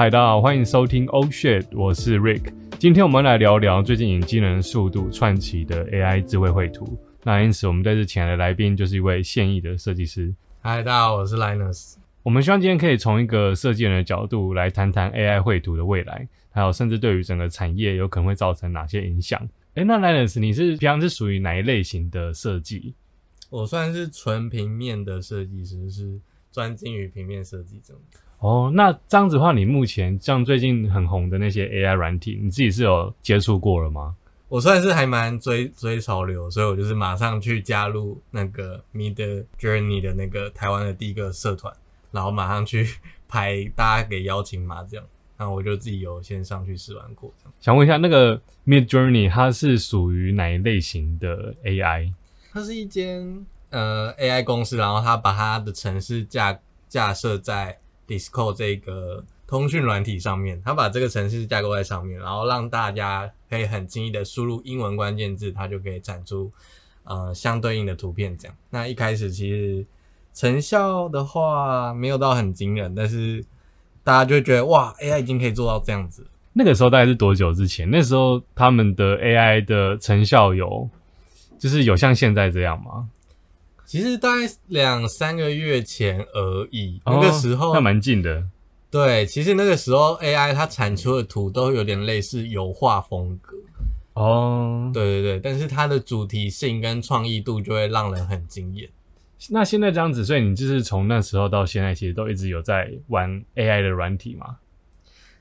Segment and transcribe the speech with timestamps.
[0.00, 2.54] 嗨，大家好，欢迎收听 Oh Shit，我是 Rick。
[2.78, 6.98] 今天我们来聊聊最近引技能速度串起的 AI 智慧绘图。
[7.22, 10.34] 那因此，我们在这请来的来宾就是一位现役的设计师。
[10.62, 11.96] 嗨，大家好，我是 Linus。
[12.22, 19.38] 我们希望今天可以从一个设计人的角度来谈谈 AI 绘图的未来，还有甚至对于整个产业有可能会造成哪些影响。
[19.74, 22.94] 哎，那 Linus，你是平常是属于哪一类型的设计？
[23.50, 26.18] 我算是纯平面的设计师，是
[26.50, 28.00] 专精于平面设计这种。
[28.40, 34.16] 哦，那这样子的话，你目前像最近很红的那些 AI 软体，你自己是有接触过了吗？
[34.48, 41.72] 我算是还蛮追追潮流，所以我就是马上去加入那个 Mid Journey 的那个台湾的第一个社团，
[42.10, 42.88] 然后马上去
[43.28, 45.04] 拍大家给邀请码这样，
[45.36, 47.30] 然后我就自己有先上去试玩过。
[47.60, 52.14] 想问一下，那个 Mid Journey 它是属于哪一类型的 AI？
[52.50, 57.78] 它是一间呃 AI 公司，然后它把它的城市架架设在。
[58.10, 66.50] Discord 这个通讯软体上面，它把这个程式架构在上面，然后让大家可以很轻易的输入英文关键字，它就可以产出
[67.04, 68.36] 呃相对应的图片。
[68.36, 69.86] 这样，那一开始其实
[70.34, 73.44] 成效的话没有到很惊人，但是
[74.02, 76.26] 大家就觉得哇，AI 已经可以做到这样子。
[76.52, 77.88] 那个时候大概是多久之前？
[77.88, 80.88] 那时候他们的 AI 的成效有，
[81.58, 83.08] 就是有像现在这样吗？
[83.90, 88.46] 其实大概两三个月前而已，那个时候那蛮近的。
[88.88, 93.56] 对，其实那个时候 AI 它产出的图都有点类似油画风格。
[94.12, 98.88] 哦，对对对，但是它的主题性跟创意度就会让人很惊艳。
[99.48, 104.58] 那现在这样子，所以你就是从那时候到现在，其实都一直有在玩 AI 的软体吗？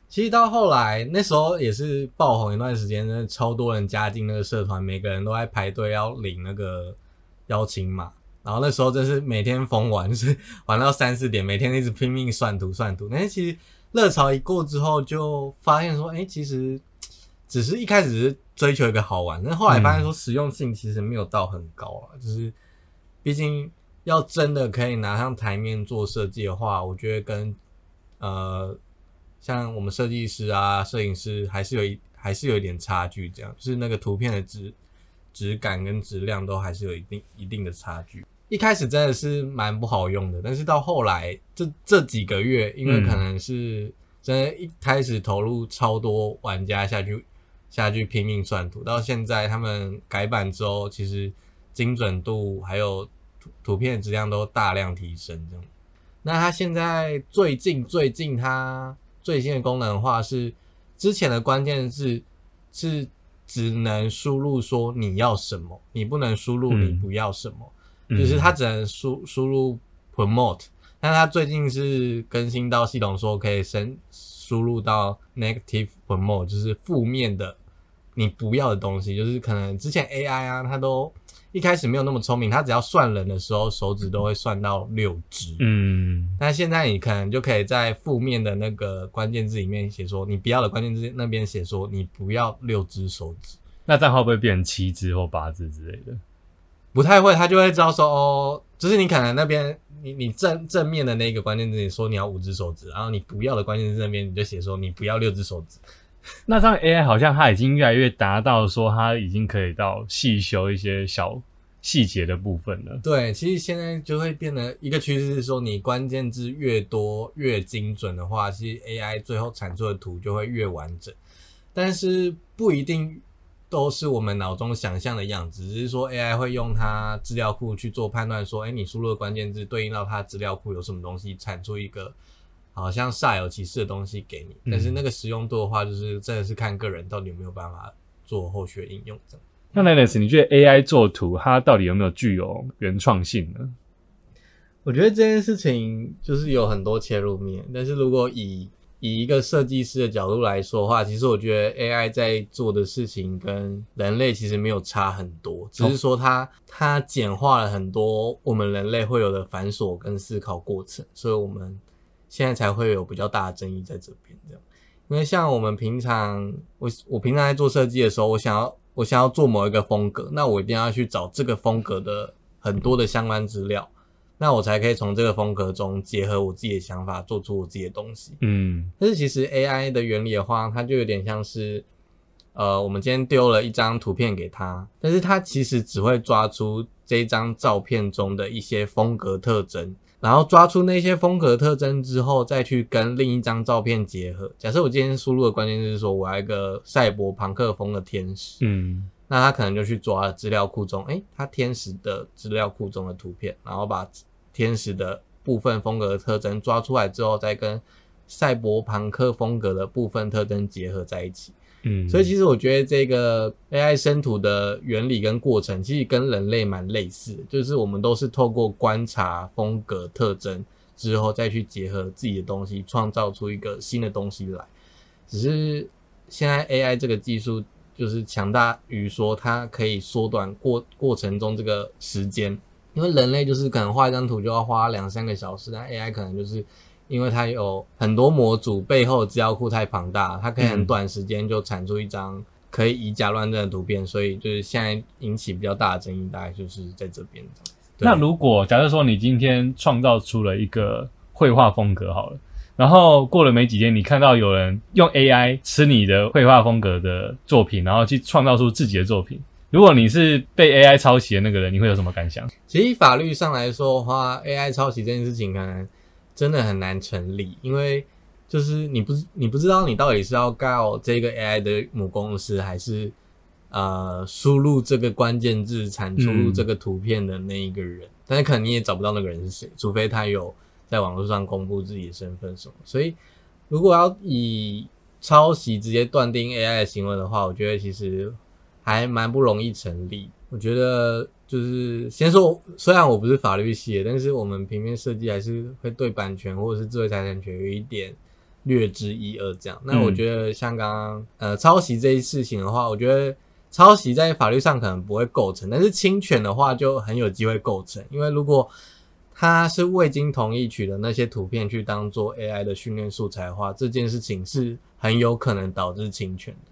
[0.07, 6.95] 其实到后来，那时候也是爆红一段时间，真的超多人加进那个社团，每个人都在排队要领那个
[7.45, 8.11] 邀请码。
[8.49, 13.07] 然后那时候真是每天疯玩，就 是玩到三四点，每天一直拼命算图算图。
[13.07, 13.55] 但是其实
[13.91, 16.81] 热潮一过之后，就发现说，哎，其实
[17.47, 22.17] 只是一开始是追求一个好玩，但后来发现说实用性其实没有到很高啊。
[22.19, 22.51] 就是
[23.21, 23.69] 毕竟
[24.05, 27.55] 要真的可以拿上台面做设计的话，我觉得跟
[28.17, 28.75] 呃
[29.39, 33.29] 像我们设计师啊、摄影师还是有一还是有一点差距。
[33.29, 34.73] 这样就是那个图片的质
[35.31, 38.25] 质感跟质量都还是有一定一定的差距。
[38.49, 43.93] 一开始真的是蛮不好用的，但是到后来这这几个月，因为可能是
[44.23, 47.23] 真的一开始投入超多玩家下去
[47.69, 51.31] 下去拼命算图，到现在他们改版之后，其实
[51.73, 53.05] 精准度还有
[53.39, 55.47] 图图片质量都大量提升。
[55.49, 55.65] 这样，
[56.23, 60.51] 那它现在最近最近它最新的功能的话是
[60.97, 62.21] 之前的关键字
[62.71, 63.07] 是
[63.45, 67.71] 只能输入说你要什么，你不能输入你不要什么。
[68.09, 69.77] 就是它只能输输入
[70.15, 70.65] promote，
[70.99, 77.55] 但它最近是更新到系统说可以升输入到 negative promote，就是负面的
[78.15, 79.15] 你不要的东西。
[79.15, 81.11] 就是可能之前 AI 啊，它都
[81.51, 85.55] 一开始没有那么聪明，它只要算人的时候手指都会算到六只。
[85.59, 93.57] 嗯，但现在你可能就可以在负面的那个关键字里面写说你不要的关键字那边写说你不要六只手指。
[93.85, 96.15] 那这样会不会变成七只或八只之类的？
[96.91, 105.77] 不太会，他就会知道说哦，就是你可能那边你你正正面的那个关键字，你说你要五只手指，然后你不要的关键字那边你就写说你不要六只手指。
[106.45, 111.41] 那这样 AI 好像它已经越来越达到说它已经可以到细修一些小
[111.81, 112.99] 细节的部分了。
[113.03, 121.13] 对，其实现在就会变得一个趋势是说，你关键字越多越精准的话，其实 AI 最后产出的图就会越完整，
[121.73, 123.21] 但是不一定。
[123.69, 132.11] 都是我们脑中想象的样子，只是说 AI 会用它资料库去做判断，说，哎，你输入的关键字对应到它资料库有什么东西，产出一个
[132.73, 134.55] 好像煞有其事的东西给你。
[134.71, 137.93] 但是那个实用度的话，就是真的是看个人到底有没有办法
[138.25, 139.19] 做后续应用。
[139.27, 139.43] 这样。
[139.71, 143.71] 那 l e n s 你觉得 AI 做图它到底有没有具有原创性呢？
[144.83, 148.67] 我觉得这件事情就是有很多切入面，但是如果以
[148.99, 161.79] 以一个设计师的角度来说的话，其实我觉得 AI 在做的事情跟人类其实没有差很多，只是说它它简化了很多我们人类会有的繁琐跟思考过程，所以我们
[162.27, 164.61] 现在才会有比较大的争议在这边这样。
[165.07, 173.89] 因为像我们平常，我我平常在做设计的时候，我想要我想要做某一个风格，那我一定要去找这个风格的很多的相关资料。
[174.41, 178.31] 那我才可以从这个风格中结合我自己的想法，做出我自己的东西。
[178.39, 181.83] 嗯，但是其实 AI 的原理的话，它就有点像是，
[182.53, 194.49] 呃，我们今天丢了一张图片给他，但是他其实只会抓出这张照片中的一些风格特征，然后抓出那些风格特征之后，再去跟另一张照片结合。
[194.57, 204.09] 假设我今天输入的关键字是说我要一个赛博朋克风的天使，嗯那他可能就去抓资料库中，诶，他天使的资料库中的图片，然后把
[204.59, 207.81] 天使的部分风格的特征抓出来之后，再跟
[208.27, 211.53] 赛博朋克风格的部分特征结合在一起。
[211.83, 220.65] 嗯，所以其实我觉得这个 AI 生图的原理跟过程，其实跟人类蛮类似的，就是我们都是透过观察风格特征
[220.97, 224.61] 之后，再去结合自己的东西，创造出一个新的东西来。
[225.25, 225.87] 只是
[226.27, 227.63] 现在 AI 这个技术
[227.95, 232.59] 就是强大于说它可以缩短过过程中这个时间，
[232.93, 236.65] 因为人类就是可能画一张图就要花两三个小时，但 AI 可能就是
[237.07, 247.43] 因为它有很多模组，背后的资料库太庞大，它可以很短时间就产出一张可以以假乱真的图片，所以就是现在引起比较大的争议，大概就是在这边
[247.99, 252.37] 那如果假设说你今天创造出了一个绘画风格好了，
[252.75, 259.41] 然后过了没几天，你看到有人用 AI 吃你的绘画风格的作品，然后去创造出自己的作品。
[259.71, 262.49] 如果你是被 AI 抄袭的那个人，你会有什么感想？
[262.65, 265.87] 其实法律上来说的话，AI 抄袭这件事情可能
[266.33, 268.05] 真的很难成立，因为
[268.47, 273.11] 就是你不你不知道你到底是要告这个 AI 的母公司，还是
[273.69, 280.51] 呃输入这个关键字产出嗯这个图片的那一个人，但是可能你也找不到那个人是谁，除非他有
[280.87, 282.73] 在网络上公布自己的身份什么。
[282.83, 283.13] 所以
[283.67, 284.87] 如果要以
[285.21, 288.33] 抄袭直接断定 AI 的行为的话，我觉得其实
[288.89, 290.29] 还蛮不容易成立。
[290.49, 298.15] 我觉得就是先说，虽然我不是法律系的，但是我们平面设计还是会对版权或者是智慧财产权有一点
[298.63, 299.79] 略知一二这样。
[299.83, 303.35] 那我嗯觉得像刚刚呃抄袭这一事情的话，我觉得
[303.69, 308.67] 抄袭在法律上可能不会构成，但是侵权的话就很有机会构成，因为如果
[309.35, 316.68] 他是未经同意取得那些图片去当做 AI 的训练素材的话，这件事情是很有可能导致侵权的。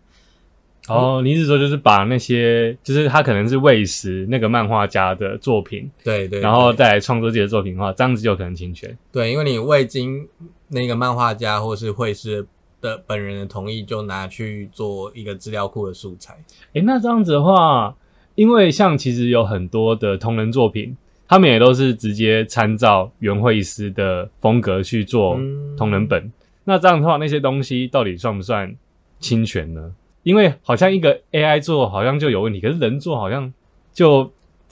[0.87, 8.97] 哦，你是说就是把那些，就是他可能是喂食那个漫画家的作品，对对然后对再来创作自己的作品的话，这样子就有可能侵权。
[9.11, 10.27] 对，因为你未经
[10.69, 12.45] 那个漫画家或是绘师
[12.79, 16.35] 的本人的同意，就拿去做一个资料库的素材。
[16.73, 17.95] 诶，那这样子的话，
[18.35, 20.95] 因为像其实有很多的同人作品，
[21.27, 26.31] 他们也都是直接参照原绘师的风格去做嗯同人本。
[26.63, 28.75] 那这样的话，那些东西到底算不算
[29.19, 29.91] 侵权呢？
[30.27, 33.53] 因为好像一个 AI 做好像就有问题，可是人做好像
[33.93, 34.29] 就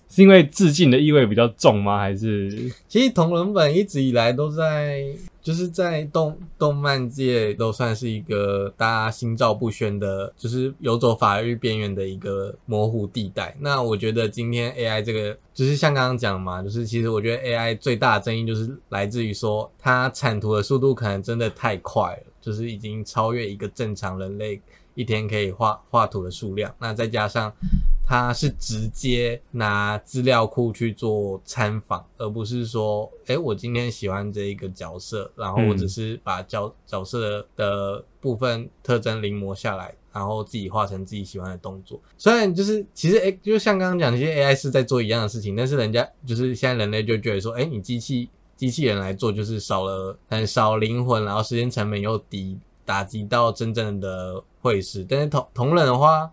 [0.09, 1.97] 是因为致敬的意味比较重吗？
[1.97, 2.51] 还是
[2.89, 5.05] 其实同人本一直以来都在，
[5.41, 13.55] 就是在动动漫界都算是一个大家心照不宣的，就是游走法律边缘的一个模糊地带。
[13.61, 24.59] 那我觉得今天 AI 这个，就是像刚刚讲嘛，就是其实我觉得 AI 最大的争议就是来自于说它产图的速度可能真的太快了，就是已经超越一个正常人类
[24.95, 26.73] 一天可以画画图的数量。
[26.79, 27.53] 那再加上
[28.07, 41.99] 它是直接拿资料库去做参访，而不是说，诶，我今天喜欢这一个角色，然后我嗯只是把角角色的部分特征临摹下来，然后自己画成自己喜欢的动作。
[42.17, 55.05] 虽然就是其实，诶，就像刚刚讲，这些 AI 是在做一样的事情，但是人家就是现在人类就觉得说，诶，你机器机器人来做就是少了很少灵魂，然后时间成本又低，打击到真正的会师。
[55.09, 56.31] 但是同同人的话，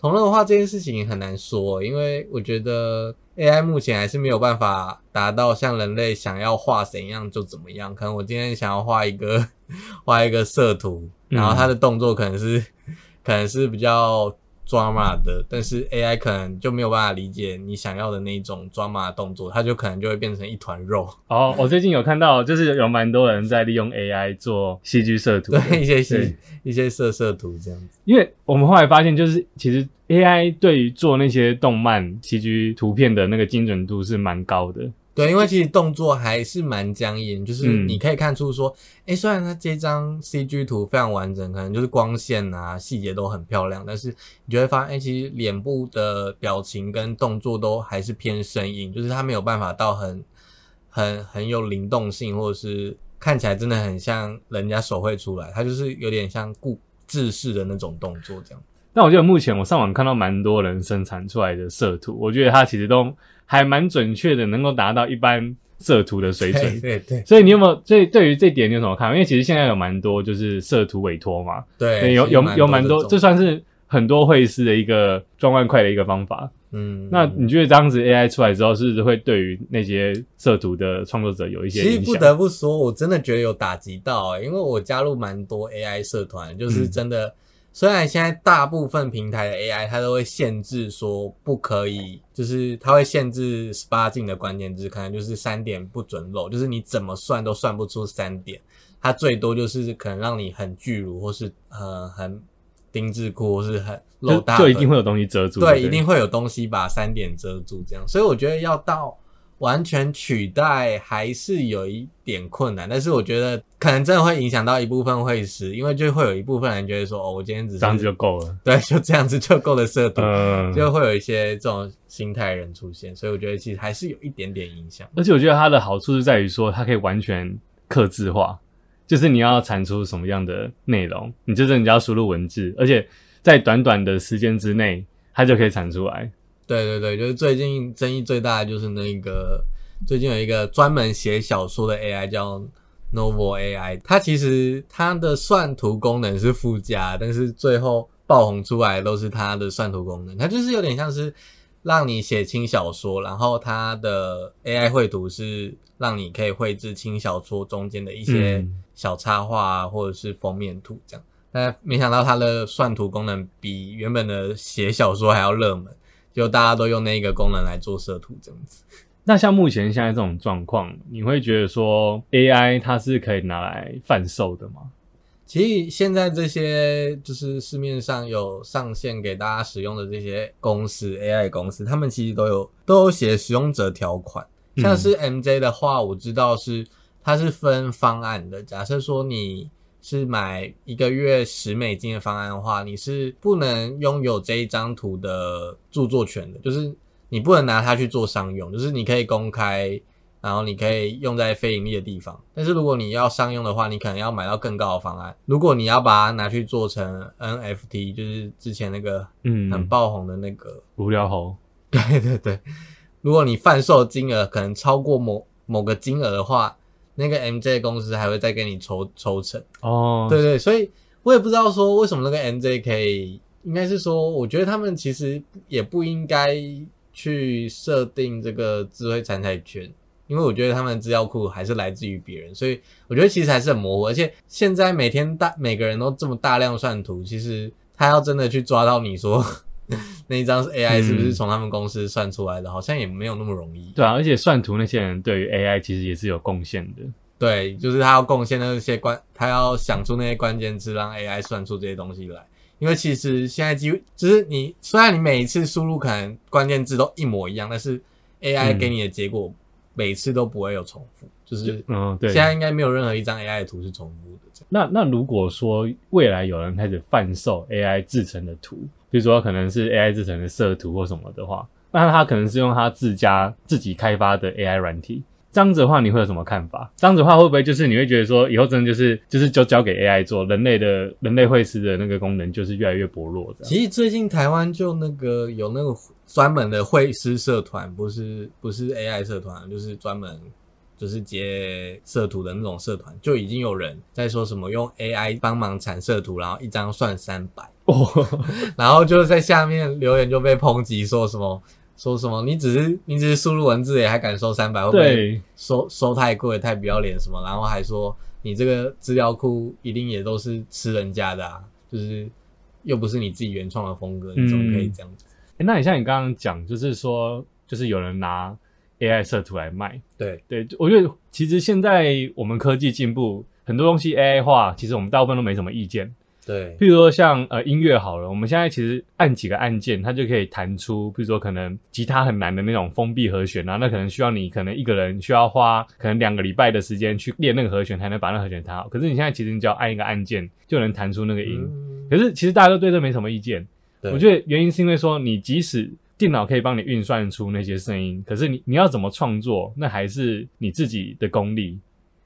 [0.00, 7.94] 同人的话这件事情很难说，因为我觉得 AI 目前还是没有办法达到像人类想要画怎样就怎么样。
[7.94, 9.46] 可能我今天想要画一个
[10.04, 12.64] 画一个色图，然后它的动作可能是、
[13.22, 14.34] 可能是比较
[14.72, 21.06] drama 的，但是 AI 可能就没有办法理解你想要的那种 drama 的动作，它就可能就会变成一团肉。
[21.28, 27.98] 哦，我最近有看到，就是有蛮多人在利用 AI 做戏剧设图，对 一些对戏一些色色图这样子。
[28.04, 34.90] 因为我们后来发现，就是其实 AI 对于做那些动漫戏剧图片的那个精准度是蛮高的。
[35.14, 44.08] 对，因为其实动作还是蛮僵硬，就是嗯你可以看出说，诶、虽然它这张 CG 图非常完整，可能就是光线啊、细节都很漂亮，但是
[44.46, 50.24] 你就会发现，诶、其实脸部的表情跟动作都还是偏生硬，就是它没有办法到很、
[50.88, 58.62] 很、很有灵动性，或者是看起来真的很像人家手绘出来，它就是有点像固制式的那种动作这样。
[58.94, 63.14] 但我觉得目前我上网看到蛮多人生产出来的色图，我觉得它其实都
[63.46, 66.80] 还蛮准确的，能够达到一般色图的水准。
[66.80, 67.82] 对对所以你有没有？
[67.84, 69.14] 所以对于这点你有什么看法？
[69.14, 76.50] 因为其实现在有蛮多就是色图委托嘛，对对，有有有蛮多，这这算是很多会师的一个赚外快的一个方法。
[76.74, 82.16] 嗯，那你觉得这样子 AI 出来之后，是不是会对于那些色图的创作者有一些其实不？
[82.16, 87.34] 得不说，我真的觉得有打击到、欸，因为我加入蛮多 AI 社团，就是嗯真的。
[87.72, 98.60] 虽然现在大部分平台的 AI 它都会限制说不可以，就是它会限制十八禁的关键字，可能就是三点不准漏，就是你怎么算都算不出三点，
[99.00, 102.42] 它最多就是可能让你很巨乳或是呃很
[102.92, 108.06] 丁字裤或是很露就大腿就一定会有东西遮住，对，不一定会有东西把三点遮住，这样。
[108.06, 109.16] 所以我觉得要到
[109.62, 118.58] 完全取代还是有一点困难，但是我觉得可能真的会影响到一部分会师，因为就会有一部分人觉得说，哦，我今天只是这样子就够了。
[118.64, 125.08] 对，就这样子就够了色图，嗯，就会有一些这种心态人出现，所以我觉得其实还是有一点点影响。
[125.14, 128.58] 而且我觉得它的好处是在于说，它可以完全克制化，
[129.06, 133.06] 就是你要产出什么样的内容，你就是你只要输入文字，而且
[133.42, 136.28] 在短短的时间之内，它就可以产出来。
[136.72, 139.62] 对对对，就是最近争议最大的就是那个
[140.06, 142.58] 最近有一个专门写小说的 AI 叫
[143.12, 151.34] Novel AI，它其实它的算图功能是附加，但是最后爆红出来都是它的算图功能，它就是有点像是
[151.82, 161.24] 让你写轻小说，然后它的 AI 绘图是让你可以绘制轻小说中间的一些嗯小插画啊，或者是封面图这样。
[161.54, 165.94] 但没想到它的算图功能比原本的写小说还要热门，
[166.32, 168.84] 就大家都用那个功能来做色图这样子。
[169.24, 174.90] 那像目前现在这种状况，你会觉得说 AI 它是可以拿来贩售的吗？
[175.46, 184.46] 其实现在这些就是市面上有上线给大家使用的这些公司 AI 公司，他们其实都有都有写使用者条款。
[184.76, 186.86] 像是 MJ 的话，我知道是
[187.22, 188.62] 它是分方案的。
[188.62, 189.70] 假设说你
[190.02, 196.92] 是买一个月十美金的方案的话，你是不能拥有这一张图的著作权的，就是
[197.28, 199.98] 你不能拿它去做商用，就是你可以公开，
[200.40, 202.38] 然后你可以用在非盈利的地方。
[202.52, 205.34] 但是如果你要商用的话，你可能要买到更高的方案。
[205.46, 211.56] 如果你要把它拿去做成 NFT，就是之前那个嗯，很爆红的那个，无聊猴。
[211.92, 212.58] 对对对，
[213.20, 216.76] 如果你贩售金额可能超过某某个金额的话，
[217.14, 219.62] 那个 MJ 公司还会再给你抽抽成。
[219.80, 220.90] 哦，对对，所以
[221.22, 226.56] 我也不知道说为什么那个 MJ 可以，应该是说，我觉得他们其实也不应该
[227.12, 229.92] 去设定这个智慧财产权，
[230.26, 234.06] 因为我觉得他们资料库还是来自于别人，所以我觉得其实还是很模糊。
[234.06, 239.44] 而且现在每天大每个人都这么大量算图，其实他要真的去抓到你说
[240.28, 243.90] 那一张是 AI 是不是从他们公司算出来的，好像也没有那么容易。
[243.94, 247.02] 对啊，而且算图那些人对于 AI 其实也是有贡献的。
[247.38, 252.40] 对，就是他要贡献那些关，他要想出那些关键字，让 AI 算出这些东西来。
[252.78, 258.00] 因为其实现在几乎就是你，虽然你每一次输入可能关键字都一模一样，但是
[258.40, 259.52] AI 嗯给你的结果
[259.94, 262.32] 每次都不会有重复，就是嗯，对。
[262.32, 264.38] 现在应该没有任何一张 AI 的图是重复的。
[264.68, 268.78] 那那如果说未来有人开始贩售 AI 制成的图，
[269.12, 275.22] 比如说可能是 AI 制成的色图或什么的话，那他可能是用他自家自己开发的 AI 软体。
[275.52, 276.90] 这样子的话，你会有什么看法？
[276.96, 283.68] 这样子的话，会不会就是你会觉得说，以后真的就是就是就交给 AI 做，人类的人类绘师的那个功能就是越来越薄弱这样？
[283.68, 285.94] 其实最近台湾就那个有那个
[286.26, 290.40] 专门的绘师社团，不是不是 AI 社团，就是专门
[290.96, 297.94] 就是接色图的那种社团，就已经有人在说什么用 AI 帮忙产色图，然后一张算三百，哦，
[298.76, 301.60] 然后就在下面留言就被抨击说什么
[301.96, 307.42] 说什么你只是你只是输入文字也还敢收三百，会不会对，收收太贵太不要脸什么？
[307.44, 311.60] 然后还说你这个资料库一定也都是吃人家的啊，
[311.90, 312.28] 就是
[312.82, 315.26] 又不是你自己原创的风格，你怎么可以这样子？
[315.58, 318.56] 诶那你像你刚刚讲，就是说，就是有人拿
[319.00, 326.12] AI 设图来卖，对对，我觉得其实现在我们科技进步，很多东西 AI 化，其实我们大部分都没什么意见。
[326.44, 338.88] 对譬如说像呃音乐好了，我们现在其实按几个按键，它就可以弹出，比如说可能吉他很难的那种封闭和弦啊，那可能需要你可能一个人需要花可能两个礼拜的时间去练那个和弦，才能把那个和弦弹好。
[338.88, 341.60] 可是你现在其实你只要按一个按键，就能弹出那个音。
[341.62, 343.66] 嗯可是其实大家都对这没什么意见。
[344.02, 351.78] 我觉得原因是因为说，你即使电脑可以帮你运算出那些声音，可是你你要怎么创作，那还是你自己的功力。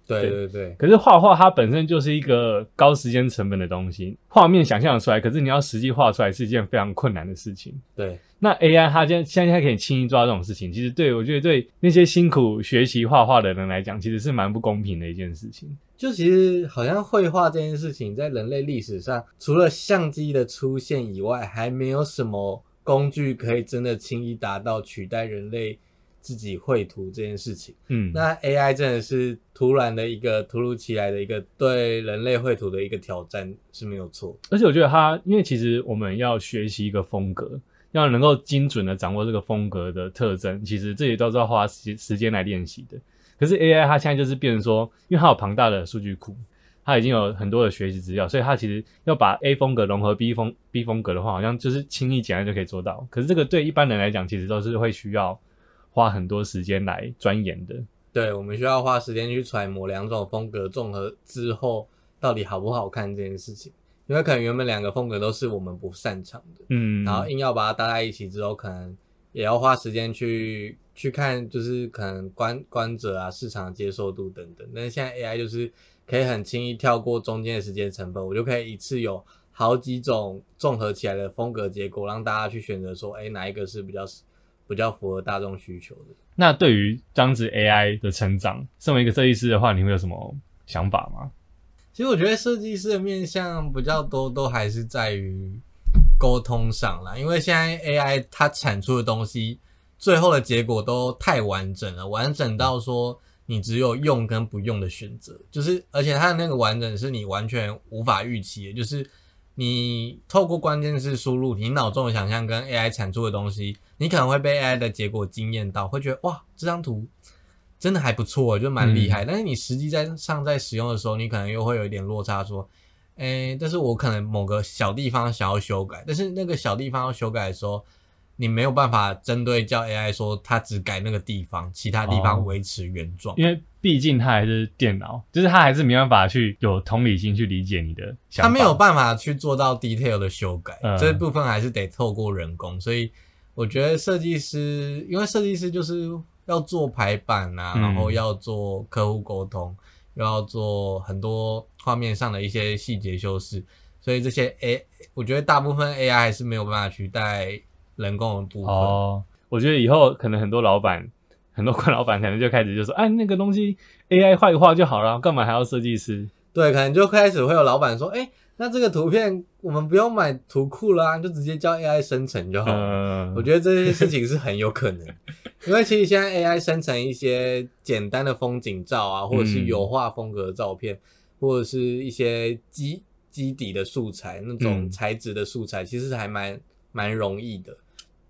[0.06, 7.74] 对对对对可是画画它本身就是一个高时间成本的东西，画面想象出来，可是你要实际画出来是一件非常困难的事情。
[7.94, 15.74] 对那 AI 它现在现在可以轻易做到这种事情，其实对我觉得对那些辛苦学习画画的人来讲，其实是蛮不公平的一件事情。
[15.96, 25.78] 就其实好像绘画这件事情，在人类历史上，除了相机的出现以外，还没有什么工具可以真的轻易达到取代人类
[26.26, 27.72] 自己绘图这件事情。
[27.86, 34.36] 嗯，那 AI 真的是突然的一个突如其来的一个对人类绘图的一个挑战是没有错。
[34.50, 37.60] 而且我觉得它，因为其实我们要学习一个风格，
[37.92, 42.98] 要能够精准的掌握这个风格的特征，其实这些都是要花时时间来练习的。
[43.38, 46.34] 可是 AI 它现在就是变成说，因为它有庞大的数据库，
[46.84, 53.06] 它已经有很多的学习资料，所以它其实要把 A 风格融合 B 风 B 风格的话，好像就是轻易简单就可以做到。
[53.10, 55.38] 可是这个对一般人来讲，其实都是会需要
[55.96, 57.74] 花很多时间来钻研的。
[58.12, 61.88] 对，我们需要花时间去揣摩两种风格综合之后
[62.20, 63.72] 到底好不好看这件事情，
[64.06, 68.94] 因为可能原本两个风格都是我们不擅长的，嗯，然后硬要把它搭在一起之后，可能
[69.32, 74.68] 也要花时间去去看，就是可能观观者啊、市场接受度等等。
[74.74, 75.72] 但是现在 AI 就是
[76.06, 84.04] 可以很轻易跳过中间的时间成本，我就可以一次有好几种综合起来的风格结果，让大家去选择说，哎，哪一个是比较
[84.68, 86.14] 比较符合大众需求的。
[86.34, 90.34] 那对于这样子 AI 的成长，身为一个设计师的话，你会有什么
[90.66, 91.30] 想法吗？
[91.92, 95.58] 其实我觉得设计师的面向比较多，都还是在于
[96.18, 97.16] 沟通上啦。
[97.16, 99.58] 因为现在 AI 它产出的东西，
[99.96, 105.40] 最后的结果都太完整了，完整到说你只有用跟不用的选择。
[105.50, 109.08] 就是而且它的那个完整是你完全无法预期的，就是
[109.58, 117.06] 你透过关键字输入，你脑中的想象跟 AI 产出的东西，你可能会被 AI 的结果惊艳到，会觉得哇，这张图
[117.78, 119.24] 真的还不错，就蛮厉害。
[119.24, 122.68] 但是你实际在上在使用的时候，你可能又会有一点落差，说，
[123.16, 127.82] 诶，但是我可能某个小地方想要修改，但是那个小地方要修改的时候，
[128.36, 133.34] 你没有办法针对叫 AI 说它只改那个地方，其他地方维持原状。
[133.36, 138.48] 因为毕竟它还是电脑，就是它还是没办法去有同理心去理解你的想法。
[138.48, 142.80] 它没有办法去做到 detail 的修改，嗯这部分还是得透过人工。
[142.80, 143.10] 所以
[143.54, 146.10] 我觉得设计师，因为设计师就是
[146.44, 149.74] 要做排版啊，嗯然后要做客户沟通，
[150.14, 153.64] 又要做很多画面上的一些细节修饰，
[154.00, 154.84] 所以这些 A，
[155.14, 157.58] 我觉得大部分 AI 还是没有办法取代
[157.96, 158.74] 人工的部分。
[158.74, 161.10] 哦，我觉得以后可能很多老板，
[161.52, 163.76] 很多官老板可能就开始就说，哎，那个东西
[164.08, 166.28] AI 画一画就好了，干嘛还要设计师？
[166.52, 172.78] 对，可能就开始会有老板说，哎、那这个图片我们不用买图库啦，就直接叫 AI 生成就好了。
[172.78, 175.06] 嗯，我觉得这些事情是很有可能，
[175.68, 180.98] 因为其实现在 AI 生成一些简单的风景照啊，或者是嗯油画风格的照片，
[181.38, 186.58] 或者是一些基基底的素材，那种嗯材质的素材，其实还蛮
[186.92, 187.76] 蛮容易的。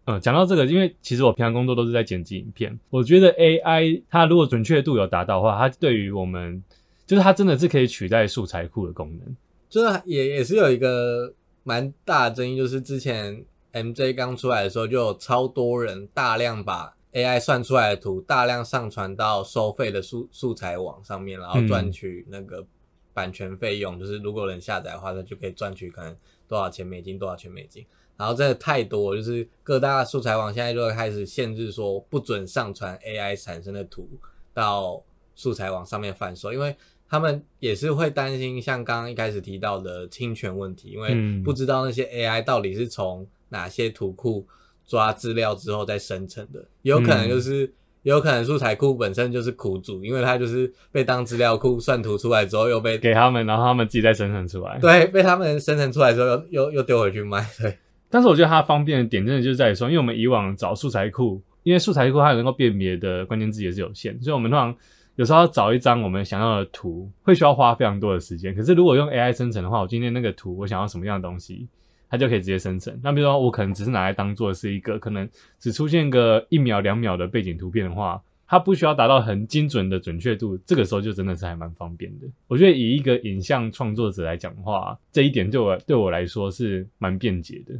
[0.06, 6.62] 嗯，讲到这个，因为其实我平常工作都是在剪辑影片，我觉得 AI 它如果准确度有达到的话，它对于我们
[7.04, 9.36] 就是它真的是可以取代素材库的功能。
[9.68, 22.64] 就是也也是有一个蛮大的争议，就是之前 MJ 刚出来的时候，就有超多人大量把 AI 算出来的图大量上传到收费的素素材网上面，然后赚取那个
[23.12, 23.98] 版权费用。
[23.98, 26.16] 就是如果有人下载的话，那就可以赚取可能
[26.46, 27.84] 多少钱美金，多少钱美金。
[28.16, 34.08] 然后真的太多，就是各大素材网现在就会开始限制说不准上传 AI 产生的图
[34.52, 35.02] 到
[35.34, 36.74] 素材网上面贩售，因为
[37.08, 44.46] 他们也是会担心像刚刚一开始提到的侵权问题，因为嗯不知道那些 AI 到底是从哪些图库
[44.86, 47.72] 抓资料之后再生成的，有可能就是。
[48.02, 54.78] 有可能素材库本身就是苦主，因为它就是被当资料库算图出来之后，又被给他们，然后他们自己再生成出来。
[54.78, 57.44] 对被他们生成出来之后，又又又丢回去卖。
[57.58, 57.76] 对，
[58.16, 64.74] 但是我觉得它方便的点真的就在于说，因为我们以往找素材库，因为素材库它能够辨别的关键字也是有限，所以我们通常
[65.16, 68.54] 有时候要找一张我们想要的图，会需要花非常多的时间。
[68.54, 71.68] 可是如果用 AI 生成的话，我今天那个图我想要什么样的东西，
[72.08, 72.98] 它就可以直接生成。
[73.02, 78.18] 那比如说我可能只是拿来当做是一个可能只出现个一秒两秒的背景图片的话。
[78.48, 82.28] 它不需要达到很精准的准确度，这个时候就真的是还蛮方便的。
[82.46, 87.74] 我觉得以一个影像创作者来讲的话，这一点对我对我来说是蛮便捷的。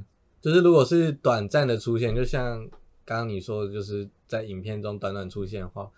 [0.47, 2.61] 就是如果是短暂的出现，就像
[3.05, 5.91] 刚刚你说的，就是在影片中短短出现的话，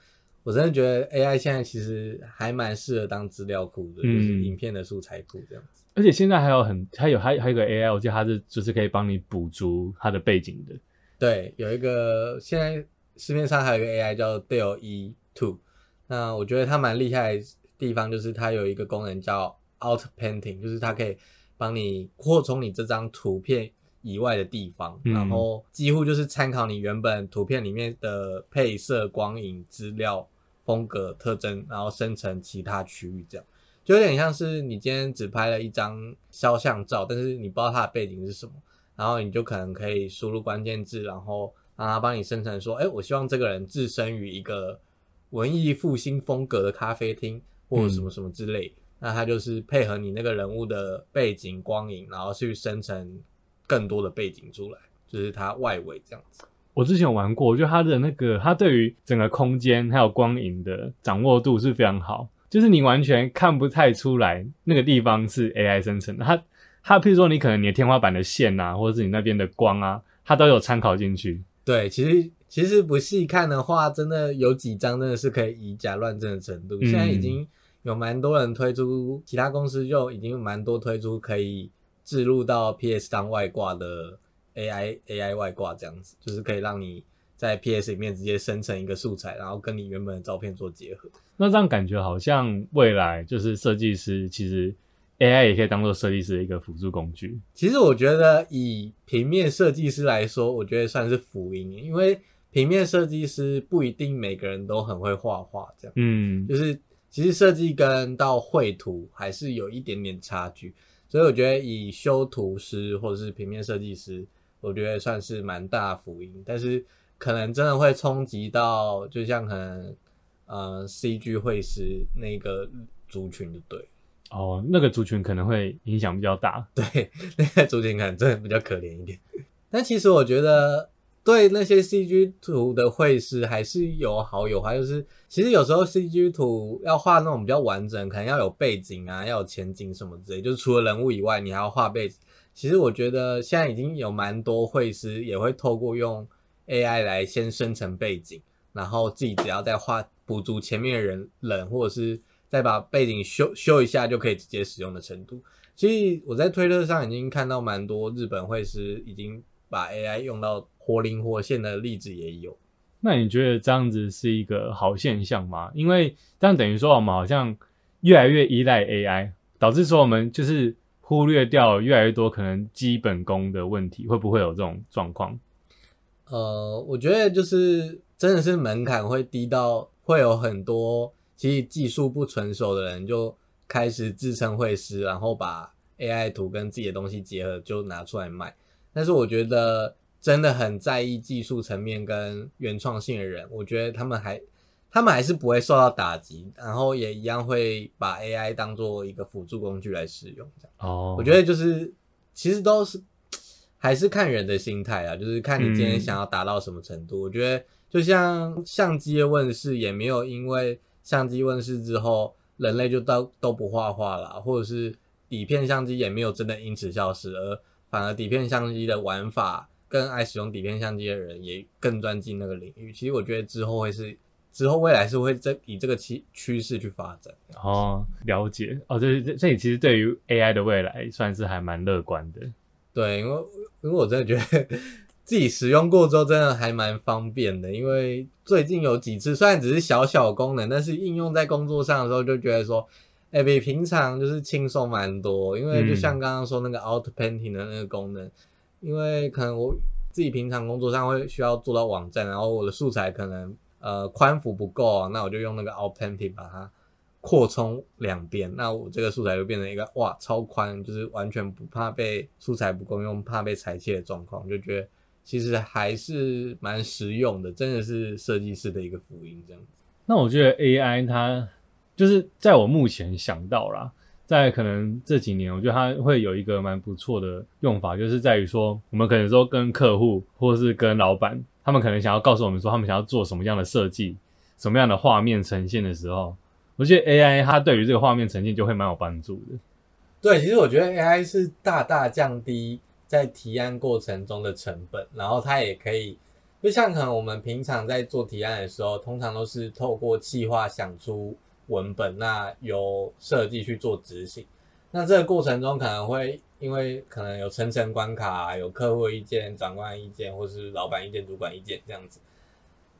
[0.42, 5.84] 我真的觉得 AI 现在其实还蛮适合当资料库的，嗯就是影片的素材库这样子。
[5.92, 10.74] 而且现在还有很还有还还有一个 AI，我记得它是就是可以帮你补足它的背景的。
[11.18, 12.82] 对，有一个现在
[13.18, 15.58] 市面上还有一个 AI 叫 Dell E Two，
[16.06, 17.44] 那我觉得它蛮厉害的
[17.76, 21.18] 地方就是它有一个功能叫 Out Painting，就是它可以
[21.58, 23.70] 帮你扩充你这张图片
[24.02, 30.28] 以外的地方，嗯然后几乎就是参考你原本图片里面的配色、光影、资料、
[30.64, 33.46] 风格特征，然后生成其他区域，这样
[33.84, 38.52] 就有点像是你今天只拍了一张肖像照，但是你不知道它的背景是什么。
[38.96, 44.80] 然后你就可能可以输入关键字，然后让它帮你生成说，哎，我希望这个人置身于一个
[45.30, 48.74] 文艺复兴风格的咖啡厅，或者什么什么之类。
[48.98, 53.22] 那它就是配合你那个人物的背景光影，然后去生成
[53.68, 56.42] 更多的背景出来，就是它外围这样子。
[56.74, 66.24] 我之前有玩过，我觉得它的那个，它对于整个空间还有光影的掌握度是非常好，就是你完全看不太出来那个地方是 AI 生成的。
[66.24, 66.42] 它
[66.82, 71.42] 它，譬如说你可能你的天花板的线啊，或者是你那边的光啊，它都有参考进去。
[71.64, 76.80] 对，其实其实不细看的话，真的有几张真的是可以以假乱真的程度。
[76.82, 77.46] 现在已经。
[77.84, 81.70] 有蛮多人推出，其他公司就已经蛮多推出可以
[82.08, 84.18] 置入到 PS 当外挂的
[84.54, 87.04] AI AI 外挂这样子，就是可以让你
[87.36, 91.10] 在 PS 里面直接生成一个素材，然后跟你原本的照片做结合。
[91.36, 94.74] 那这样感觉好像未来就是设计师其实
[95.18, 97.38] AI 也可以当做设计师的一个辅助工具。
[97.52, 102.18] 其实我觉得以平面设计师来说，我觉得算是福音，因为
[102.50, 106.80] 平面设计师不一定每个人都很会画画，这样，嗯，就是。
[107.10, 110.74] 其实设计跟到绘图还是有一点点差距，
[111.08, 114.26] 所以我觉得以修图师或者是平面设计师，
[114.60, 116.42] 我觉得算是蛮大福音。
[116.46, 116.84] 但是
[117.16, 119.96] 可能真的会冲击到，就像可能
[120.46, 122.68] 呃 CG 绘师那个
[123.08, 123.88] 族群的对
[124.30, 126.68] 哦，那个族群可能会影响比较大。
[126.74, 129.18] 对，那个族群可能真的比较可怜一点。
[129.70, 130.90] 但其实我觉得。
[131.28, 142.16] 对那些 CG 图的绘师还是有好有坏，就是其实有时候 CG 图要画那种比较完整，可能要有背景啊，要有前景什么之类，就是除了人物以外，你还要画背景。
[142.54, 146.26] 其实我觉得现在已经有蛮多绘师也会透过用
[146.66, 148.40] AI 来先生成背景，
[148.72, 155.42] 然后自己只要再画补足前面的人人，或者是再把背景修修一下就可以直接使用的程度。
[155.76, 160.66] 其实我在推特上已经看到蛮多日本绘师已经把 AI 用到。
[160.88, 162.56] 活灵活现的例子也有，
[163.00, 165.70] 那你觉得这样子是一个好现象吗？
[165.74, 167.54] 因为这样等于说我们好像
[168.00, 175.38] 越来越依赖 AI，导致说我们就是忽略掉越来越多可能基本功的问题，会不会有这种状况？
[176.30, 183.36] 呃，我觉得就是真的是门槛会低到会有很多其实技术不成熟的人就
[183.68, 188.56] 开始自称会师，然后把 AI 图跟自己的东西结合就拿出来卖。
[188.94, 189.94] 但是我觉得。
[190.20, 194.40] 真的很在意技术层面跟原创性的人，我觉得他们还，
[194.90, 200.50] 他们还是不会受到打击，然后也一样会把 AI 当做一个辅助工具来使用。
[200.60, 201.92] 这样哦，我觉得就是
[202.34, 203.00] 其实都是
[203.76, 207.22] 还是看人的心态啊，就是看你今天想要达到什么程度。
[207.22, 214.92] 我觉得就像相机的问世，也没有因为相机问世之后，人类就都都不画画了，或者是
[215.28, 219.68] 底片相机也没有真的因此消失，而反而底片相机的玩法。
[219.88, 222.92] 更爱使用底片相机的人也更钻进那个领域。
[222.92, 224.16] 其实我觉得之后会是，
[224.52, 227.34] 之后未来是会这以这个趋趋势去发展。
[227.62, 232.40] 哦，了解哦，这这这里其实对于 AI 的未来算是还蛮乐观的。
[232.92, 233.36] 对，因为
[233.82, 234.76] 因为我真的觉得
[235.24, 237.72] 自己使用过之后，真的还蛮方便的。
[237.72, 242.86] 因为最近有几次，虽然只是小小功能，但是应用在工作上的时候，就觉得说，
[243.30, 245.58] 哎，比平常就是轻松蛮多。
[245.58, 248.30] 因为就像刚刚说那个 Auto Painting 的那个功能。
[248.80, 249.74] 因为可能我
[250.10, 256.70] 自己平常工作上会需要做到网站，然后我的素材可能呃宽幅不够啊，那我就用那个 o p t n t i 把它
[257.20, 264.88] 扩充两遍，那我这个素材就变成一个哇超宽，就是完全不怕被素材不够用、怕被裁切的状况，就觉得
[265.24, 269.68] 其实还是蛮实用的，真的是设计师的一个福音这样子。
[270.06, 271.48] 那我觉得 AI 它
[271.94, 273.92] 就是在我目前想到啦。
[274.28, 284.18] 在可能这几年，我觉得它会有一个蛮不错的用法，就是在于说，我们可能说跟客户或是跟老板，他们可能想要告诉我们说，他们想要做什么样的设计，
[284.58, 286.36] 什么样的画面呈现的时候，
[286.76, 289.58] 我觉得 AI 它对于这个画面呈现就会蛮有帮助的。
[290.20, 296.18] 对，其实我觉得 AI 是大大降低在提案过程中的成本，然后它也可以，
[296.62, 301.34] 就像可能我们平常在做提案的时候，通常都是透过计划想出。
[301.68, 304.44] 文本那由设计去做执行，
[304.90, 312.18] 那这个过程中可能会因为可能有层层关卡，有客户意见、长官意见，或是老板意见、主管意见这样子，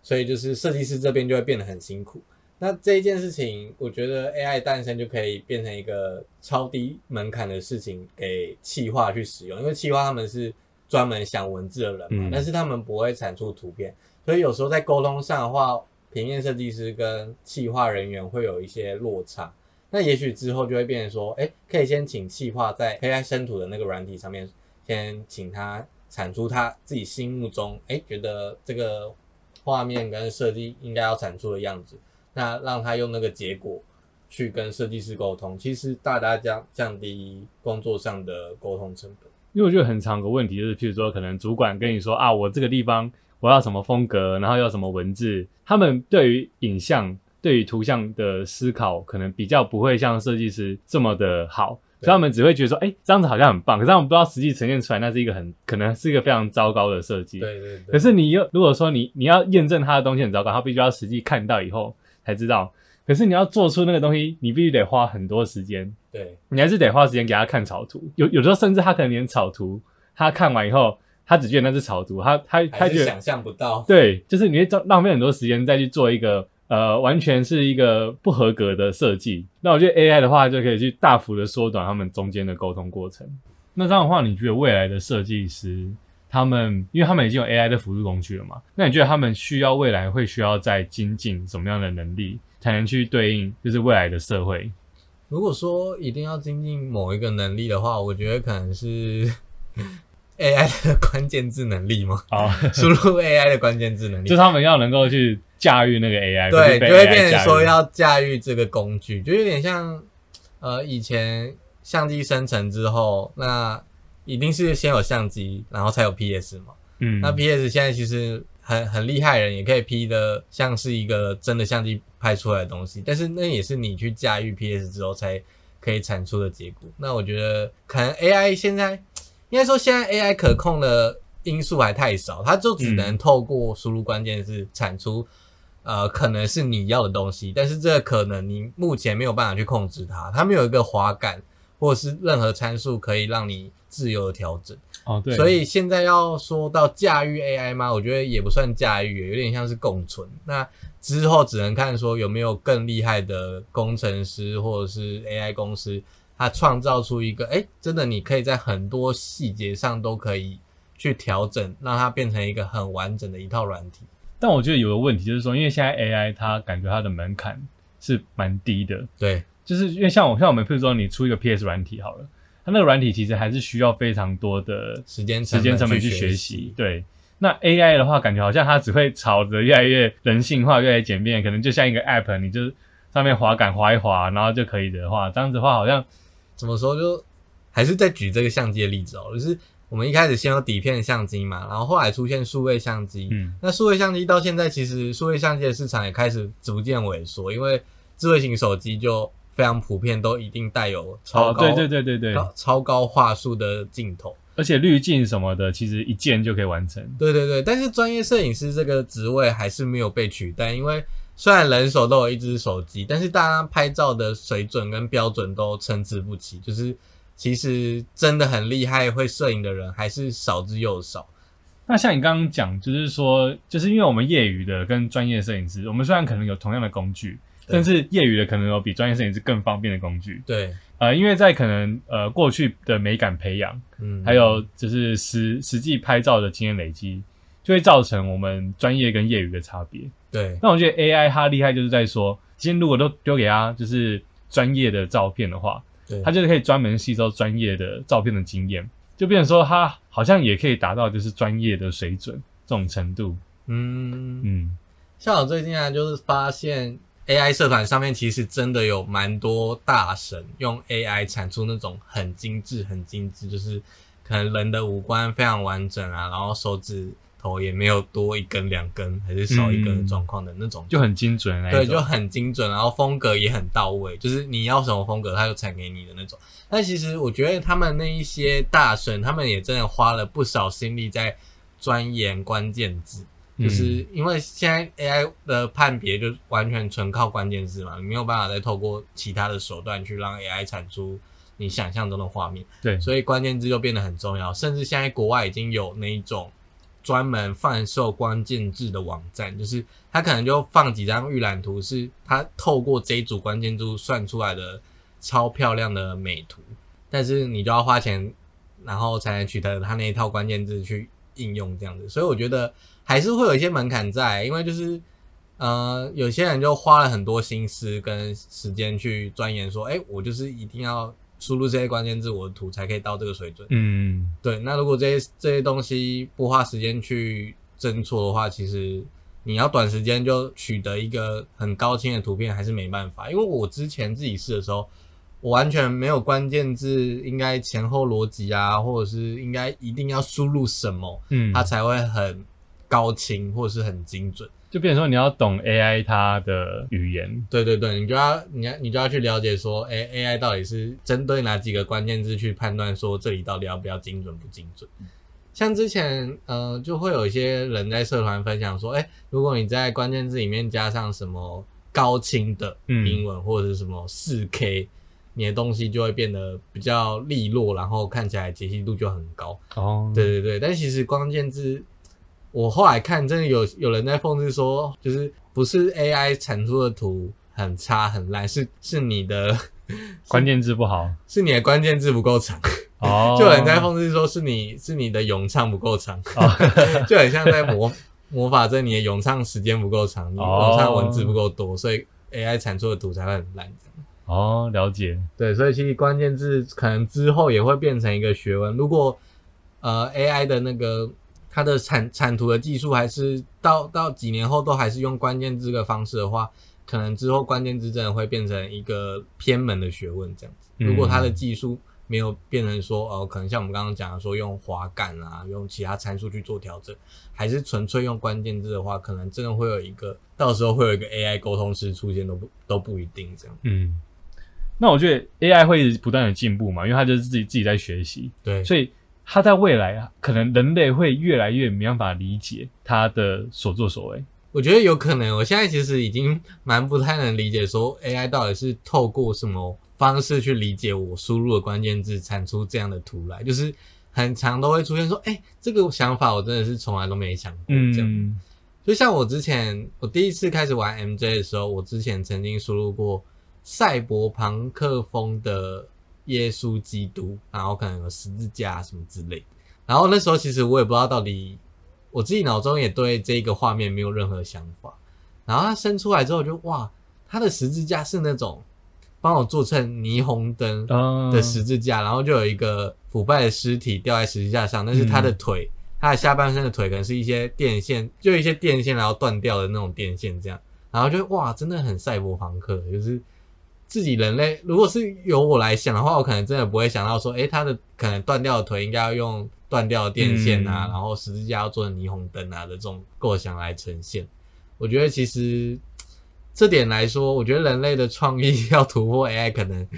[0.03, 2.21] 所以就是设计师这边就会变得很辛苦。
[2.59, 10.53] 那这一件事情，我觉得 AI 诞生就可以变成一个超低门槛的事情，给企划去使用，因为企划他们是
[10.89, 15.83] 专门想文字的人嘛，但是他们不会产出图片，所以有时候在沟通上的话。
[16.13, 19.53] 平面设计师跟企划人员会有一些落差，
[19.91, 24.49] 那也许之后就会变成说，哎，可以先请企划在 AI 生图的那个软体上面
[24.87, 29.13] 先请他产出他自己心目中哎觉得这个
[29.65, 31.97] 画面跟设计应该要产出的样子，
[32.35, 33.83] 那让他用那个结果
[34.31, 39.31] 去跟设计师沟通，其实大大降降低工作上的沟通成本。
[39.53, 51.79] 因为我觉得很长个问题就是，譬如说可能主管跟你说啊，我这个地方我要什么风格，然后要什么文字，他们对于影像、对于图像的思考，可能比较不会像设计师这么的好。
[52.01, 57.41] 所以他们只会觉得说，哎，这样子好像很棒，可是他们不知道实际呈现出来，那是一个很可能是一个非常糟糕的设计。
[57.41, 57.93] 对对对。
[57.93, 61.93] 可是你又如果说你你要验证他的东西很糟糕，他必须要实际看到以后
[62.25, 62.73] 才知道。
[63.05, 65.93] 可是你要做出那个东西，你必须得花很多时间。
[66.13, 68.09] 对，你还是得花时间给他看草图。
[68.15, 69.81] 有有时候甚至他可能连草图，
[70.15, 70.97] 他看完以后，
[71.29, 73.85] 他只觉得那是草图，他他他觉得想象不到。
[73.87, 76.49] 对，就是你会浪浪费很多时间再去做一个。
[76.69, 79.47] 呃，完全是一个不合格的设计。
[79.63, 83.27] 那我觉得 AI 的话，就可以去大幅的缩短他们中间的沟通过程。
[83.73, 85.89] 那这样的话，你觉得未来的设计师，
[86.29, 88.61] 他们因为他们已经有 AI 的辅助工具了嘛？
[88.75, 94.71] 那你觉得他们需要未来会需要再精进什么样的能力，才能去对应就是未来的社会？
[95.31, 99.33] 如果说一定要精进某一个能力的话，我觉得可能是。
[100.39, 102.23] AI 的关键字能力吗？
[102.31, 110.01] 好， 输入 AI 的关键字能力，就他们要能够去驾驭那个 AI，对，就会变成说要驾驭这个工具，就有点像
[110.61, 113.83] 呃，以前相机生成之后，那
[114.25, 116.67] 一定是先有相机，然后才有 PS 嘛。
[117.01, 125.41] 嗯，那 PS 现在其实很很厉害，人也可以 P 的像是一个真的相机拍出来的东西，但是那也是你去驾驭 PS 之后才
[125.81, 126.89] 可以产出的结果。
[126.97, 129.03] 那我觉得可能 AI 现在。
[129.51, 135.27] 应该说，现在 AI 可控的因素还太少，它就只能透过输入关键字产出，
[135.83, 141.43] 呃，可能是你要的东西，但是这个可能你目前没有办法去控制它，它没有一个滑感
[141.79, 144.77] 或者是任何参数可以让你自由的调整。
[145.05, 145.35] 哦，对。
[145.35, 147.91] 所以现在要说到驾驭 AI 吗？
[147.91, 150.29] 我觉得也不算驾驭，有点像是共存。
[150.45, 150.69] 那
[151.01, 156.03] 之后只能看说有没有更厉害的工程师或者是 AI 公司。
[156.39, 160.61] 它创造出一个，哎，真的，你可以在很多细节上都可以
[160.97, 164.07] 去调整，让它变成一个很完整的一套软体。
[164.39, 167.61] 但我觉得有个问题就是说，因为现在 AI 它感觉它的门槛
[167.99, 172.25] 是蛮低的，对，就是因为像我像我们，譬如说你出一个 PS 软体好了，
[172.65, 176.73] 它那个软体其实还是需要非常多的时间时间成本去学习。
[176.77, 177.05] 对，
[177.39, 182.71] 那 AI 的话，感觉好像它只会朝着越来越人性化、越来越简便，可能就像一个 App，你就
[183.13, 186.05] 上面滑杆滑一滑，然后就可以的话，这样子的话好像。
[186.59, 186.95] 怎么说？
[186.95, 187.25] 就
[187.71, 189.57] 还是在举这个相机的例子哦，就是
[189.89, 193.29] 我们一开始先有底片相机嘛，然后后来出现数位相机。
[193.31, 197.81] 嗯，那数位相机到现在，其实数位相机的市场也开始逐渐萎缩，因为
[198.17, 207.03] 智慧型手机就非常普遍，都一定带有超高，对对对对对，超高画素的镜头，而且滤镜什么的，其实一键就可以完成。
[207.17, 211.05] 对对对，但是专业摄影师这个职位还是没有被取代，因为。
[211.39, 216.59] 虽然人手都有一只手机，但是大家拍照的水准跟标准都参差不齐。
[216.59, 216.95] 就是
[217.37, 221.25] 其实真的很厉害会摄影的人还是少之又少。
[221.87, 230.43] 那像你刚刚讲，就是说，就是因为我们业余的跟专业摄影师，我们虽然可能有同样的工具，但是业余的可能有比专业摄影师更方便的工具。
[230.45, 237.23] 对，呃，因为在可能呃过去的美感培养，嗯，还有就是实实际拍照的经验累积，
[237.63, 240.01] 就会造成我们专业跟业余的差别。
[240.31, 253.35] 对，那我觉得 AI 它厉害就是在说，今天如果都丢给它就是专业的照片的话，对，它就是可以专门吸收专业的照片的经验，就变成说它好像也可以达到就是专业的水准这种程度。
[253.67, 254.77] 嗯嗯，
[255.19, 263.81] 像我最近啊，就是发现 AI 社团上面其实真的有蛮多大神用 AI 产出那种很精致、很精致，就是
[264.23, 267.11] 可能人的五官非常完整啊，然后手指。
[267.41, 271.71] 头也没有多一根两根，还是少一根的状况的那种，就很精准。
[271.71, 276.37] 对，就很精准，然后风格也很到位，就是你要什么风格，他就产给你的那种。
[276.69, 281.37] 但其实我觉得他们那一些大神，他们也真的花了不少心力在
[281.79, 283.25] 钻研关键字，
[283.57, 291.19] 就是因为现在 AI 的判别就完全纯靠关键字嘛，你没有办法再透过其他的手段去让 AI 产出
[291.57, 292.67] 你想象中的画面。
[292.83, 296.51] 对，所以关键字就变得很重要，甚至现在国外已经有那一种。
[297.03, 304.81] 专门贩售关键字的网站，就是他可能就放几张预览图，是他透过这一组关键字算出来的
[305.21, 306.61] 超漂亮的美图，
[307.11, 308.33] 但是你就要花钱，
[308.85, 312.09] 然后才能取得他那一套关键字去应用这样子。
[312.09, 312.73] 所以我觉得
[313.05, 315.01] 还是会有一些门槛在，因为就是
[315.57, 323.67] 呃，有些人就花了很多心思跟时间去钻研，说，哎，我就是一定要输入这些关键字，我的图才可以到这个水准。
[323.71, 329.03] 嗯，对，那如果这些这些东西不花时间去侦错的话，其实
[329.45, 333.31] 你要短时间就取得一个很高清的图片，还是没办法。
[333.31, 334.89] 因为我之前自己试的时候，
[335.41, 342.45] 我完全没有关键字，应该前后逻辑啊，或者是应该一定要输入什么，嗯，它才会很
[342.89, 344.49] 高清或者是很精准。
[344.71, 354.89] 就变成说你要懂 AI 它的语言，对对对，你就要你要你就要去了解说，哎，AI 到底是针对哪几个关键字去判断说这里到底要不要精准不精准？
[355.55, 364.87] 像之前呃，就会有一些人在社团分享说，哎，如果你在关键字里面加上什么高清的英文或者是什么四 K，
[365.33, 369.59] 你的东西就会变得比较利落，然后看起来解析度就很高。
[369.77, 371.83] 哦，对对对，但其实关键字。
[372.51, 379.57] 我后来看，真的有有人在讽刺说，就是不是 AI 产出的图很差很烂，是是你的
[380.27, 382.59] 关键字不好， 是你的关键字不够长。
[383.01, 386.21] 哦， 就有人在讽刺说，是你是你的咏唱不够长，
[387.07, 387.93] 就很像在模
[388.31, 393.71] 模仿着你的咏唱时间不够长，你咏唱文字不够多，所以 AI 产出的图才会很烂。
[394.25, 395.19] 哦，了解。
[395.37, 398.75] 对，所以其实关键字可能之后也会变成一个学问。
[398.75, 399.19] 如果
[399.81, 401.11] 呃 AI 的那个。
[401.59, 406.49] 它的产产图的技术还是到到几年后都还是用关键字的方式的话，
[406.87, 410.71] 可能之后关键字真的会变成一个偏门的学问这样子。
[410.77, 416.95] 如果它的技术没有变成说哦，可能像我们刚刚讲的说用滑杆啊，用其他参数去做调整，
[417.33, 423.59] 还是纯粹用关键字的话，可能真的会有一个到时候会有一个 AI 沟通师出现都不都不一定这样。
[423.65, 424.01] 嗯，
[424.79, 428.89] 那我觉得 AI 会不断的进步嘛，因为它就是自己自己在学习，对，所以。
[429.31, 434.25] 它在未来啊，可能人类会越来越没办法理解它的所作所为。
[434.53, 443.43] 我觉得有可能，我现在其实已经蛮不太能理解，说 AI 到底是透过什么方式去理解我输入的关键字，产出这样的图来。
[443.43, 443.73] 就是
[444.11, 447.77] 很常都会出现说，哎，这个想法我真的是从来都没想过。
[447.93, 448.41] 这样，
[448.83, 453.23] 就像我之前我第一次开始玩 MJ 的时候，我之前曾经输入过
[453.63, 455.87] 赛博朋克风的。
[456.29, 459.47] 耶稣基督，然后可能有十字架什么之类的。
[459.87, 461.59] 然后那时候其实我也不知道到底，
[462.11, 464.93] 我自己脑中也对这个画面没有任何想法。
[465.47, 466.91] 然后它生出来之后，就哇，
[467.27, 468.63] 它的十字架是那种
[469.21, 470.87] 帮我做成霓虹灯
[471.33, 480.61] 的十字架，然后就有一个腐败的尸体掉在十字架上，但是他的腿，他的下半身的腿可能是一些电线，就一些电线然后断掉的那种电线这样。
[480.91, 483.21] 然后就哇，真的很赛博朋克，就是。
[483.89, 494.29] 自己人类，如果是由我来想的话，我可能真的不会想到说，诶，他的可能断掉的腿应该要用断掉的电线啊，然后十字架要做成霓虹灯啊的这种构想来呈现。
[494.77, 495.77] 我觉得其实
[496.55, 499.89] 这点来说，我觉得人类的创意 要突破 AI，可能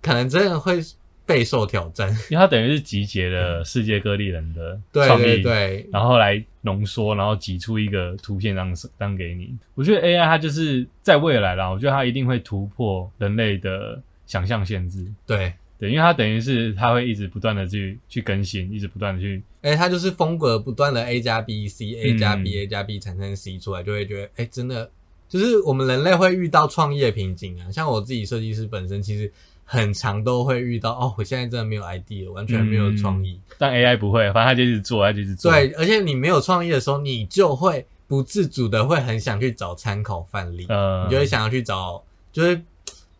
[0.00, 0.80] 可能真的会。
[1.28, 9.54] 备受挑战，因为它等于是集结了世界各地人的 创意，对，然后来浓缩，然后挤出一个图片让当给你。
[9.74, 15.06] 我觉得 AI 它就是在未来啦，我觉得它一定会突破人类的想象限制。
[15.26, 24.90] 对对，因为它等于是它会一直不断的去去更新，一直不断的去，哎，它就是风格不断的 A 加 B C，A 加 B，A 加 B 产生 C 出来，就会觉得，哎，真的
[25.28, 27.70] 就是我们人类会遇到创业瓶颈啊。
[27.70, 29.30] 像我自己设计师本身，其实。
[29.70, 33.38] 很长都会遇到哦，我现在真的没有 idea，完全没有创意。
[33.58, 35.52] 但 AI 不会，反正它就一直做，它就一直做。
[35.52, 42.02] 对，而且你没有创意的时候，你就会不自主的会很想去找参考范例，嗯，你就会想要去找，
[42.32, 42.58] 就是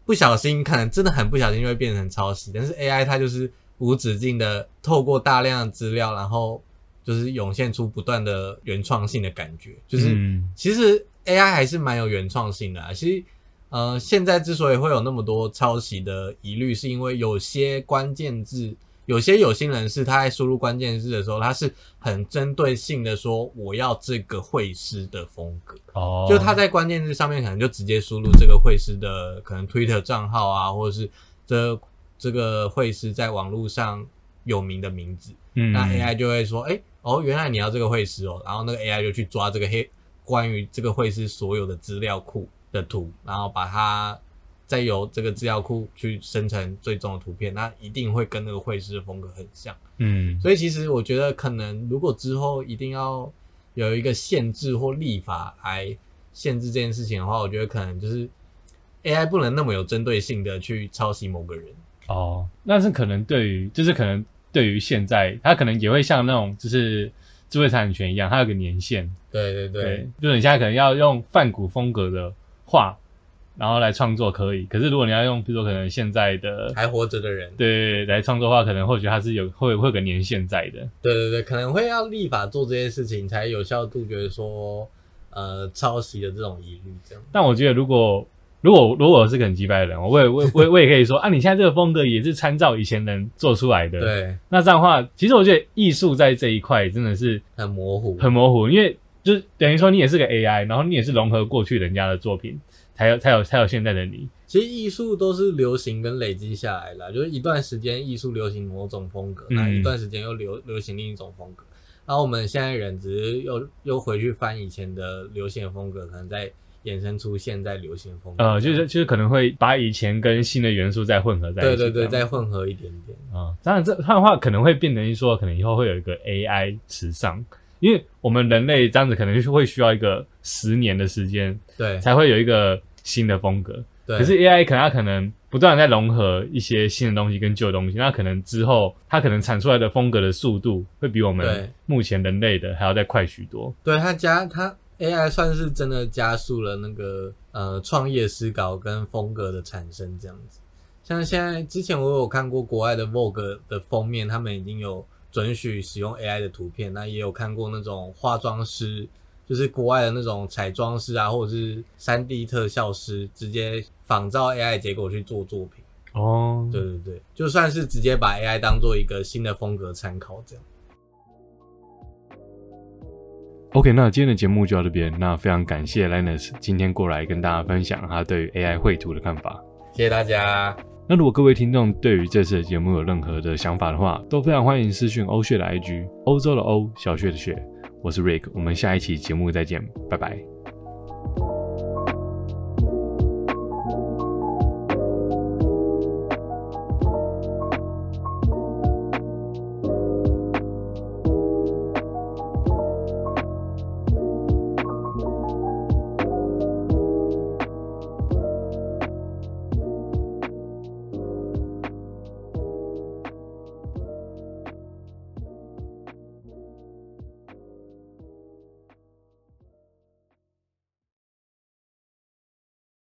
[0.07, 2.51] 不小心，可能真的很不小心就会变成抄袭。
[2.55, 6.63] 但是 AI 它就是无止境的透过大量的资料，然后
[7.05, 9.73] 就是涌现出不断的原创性的感觉。
[9.87, 13.25] 就是其实 AI 还是蛮有原创性的啊，其实。
[13.71, 31.11] 呃，现在之所以会有那么多抄袭的疑虑，是因为有些关键字，有些有心人士他在输入关键字的时候，他是很针对性的说我要这个会师的风格，哦，就他在关键字上面可能就直接输入这个会师的可能 Twitter 账号啊，或者是
[31.47, 31.79] 这
[32.19, 34.07] 这个会师在网络上
[34.45, 39.91] 有名的名字，嗯，那 AI 就会说，哎，哦，原来你要这个会师哦，然后那个 AI 就去抓这个黑
[40.25, 42.49] 关于这个会师所有的资料库。
[42.73, 44.19] 的图，然后把它
[44.67, 49.75] 再由这个资料库去生成最终的图片，那一定会跟那个绘师的风格很像。
[49.97, 53.33] 嗯，所以其实我觉得，可能如果之后一定要
[53.75, 55.97] 有一个限制或立法来
[56.33, 58.29] 限制这件事情的话，我觉得可能就是
[59.05, 61.67] AI 不能那么有针对性的去抄袭某个人。
[62.09, 67.11] 哦，那是可能对于，就是可能对于现在，它可能也会像那种就是
[67.49, 69.11] 智慧产权一样，它有个年限。
[69.31, 72.33] 对对对，就是你现在可能要用泛古风格的。
[72.69, 72.97] 画
[73.57, 74.65] 然后来创作可以。
[74.67, 80.89] 可是如果你要用，比如说可能现在的还活着的人，对来创作的话，可能或许他是有会会有个年限在的。
[81.03, 84.87] 对对对，可能会要立法做这些事情，才有效杜绝说
[85.31, 86.95] 呃抄袭的这种疑虑。
[87.05, 88.25] 这样，但我觉得如果
[88.61, 93.99] 如果如果我是个很击败的人，我也我我我也可以说啊，你现在这个风格也是参照以前人做出来的。
[93.99, 98.97] 对，那这样的话，其实我觉得艺术在这一块真的是很模糊，很模糊，因为
[99.29, 102.59] 就是等于说你也是个 AI，然后你也是融合过去人家的作品，
[102.95, 104.27] 才有才有才有现在的你。
[104.47, 111.63] 其实艺术都是流行跟累积下来的，就是一段时间艺术流行某种风格，那一段时间又流流行另一种风格，
[112.07, 116.51] 然后我们现在人只是又又回去翻以前的流行风格，可能在。
[116.85, 123.53] 衍生出现在流行风格，呃，就是就是可能会把以前跟新的元素再混合在一起，对对对，再混合一点点啊。
[123.63, 127.45] 当然，这这样的话可能会变成说，可能以后会有一个 AI 时尚，
[127.81, 133.83] 因为我们人类这样子可能就会需要一个十年的时间，对，才会有一个新的风格。
[134.07, 143.75] 对，可是 AI 可能它可能不断在融合一些新的东西跟旧东西，那可能之后它可能产出来的风格的速度会比我们目前人类的还要再快许多。
[143.85, 144.75] 对，它加它。
[144.99, 150.59] AI 算是真的加速了那个呃创业思考跟风格的产生，这样子。
[151.05, 156.93] 像现在之前我有看过国外的 Vogue 的封面，他们已经有准许使用 AI 的图片。
[156.93, 159.09] 那也有看过那种化妆师，
[159.47, 165.85] 就是国外的那种彩妆师啊，或者是三 D 特效师，直接仿照 AI 结果去做作品。
[166.15, 170.65] 哦，对对对，就算是直接把 AI 当做一个新的风格参考这样。
[173.75, 175.15] OK，那今天的节目就到这边。
[175.21, 179.63] 那非常感谢 Linus 今天过来跟大家分享他对于 AI 绘图的看法。
[179.93, 180.75] 谢谢大家。
[181.09, 187.57] 那如果各位听众对于这次的节目有任何的想法的话，都非常欢迎私讯欧血的 IG，欧洲的欧，小血的血。
[188.03, 190.58] 我是 Rick，我们下一期节目再见，拜拜。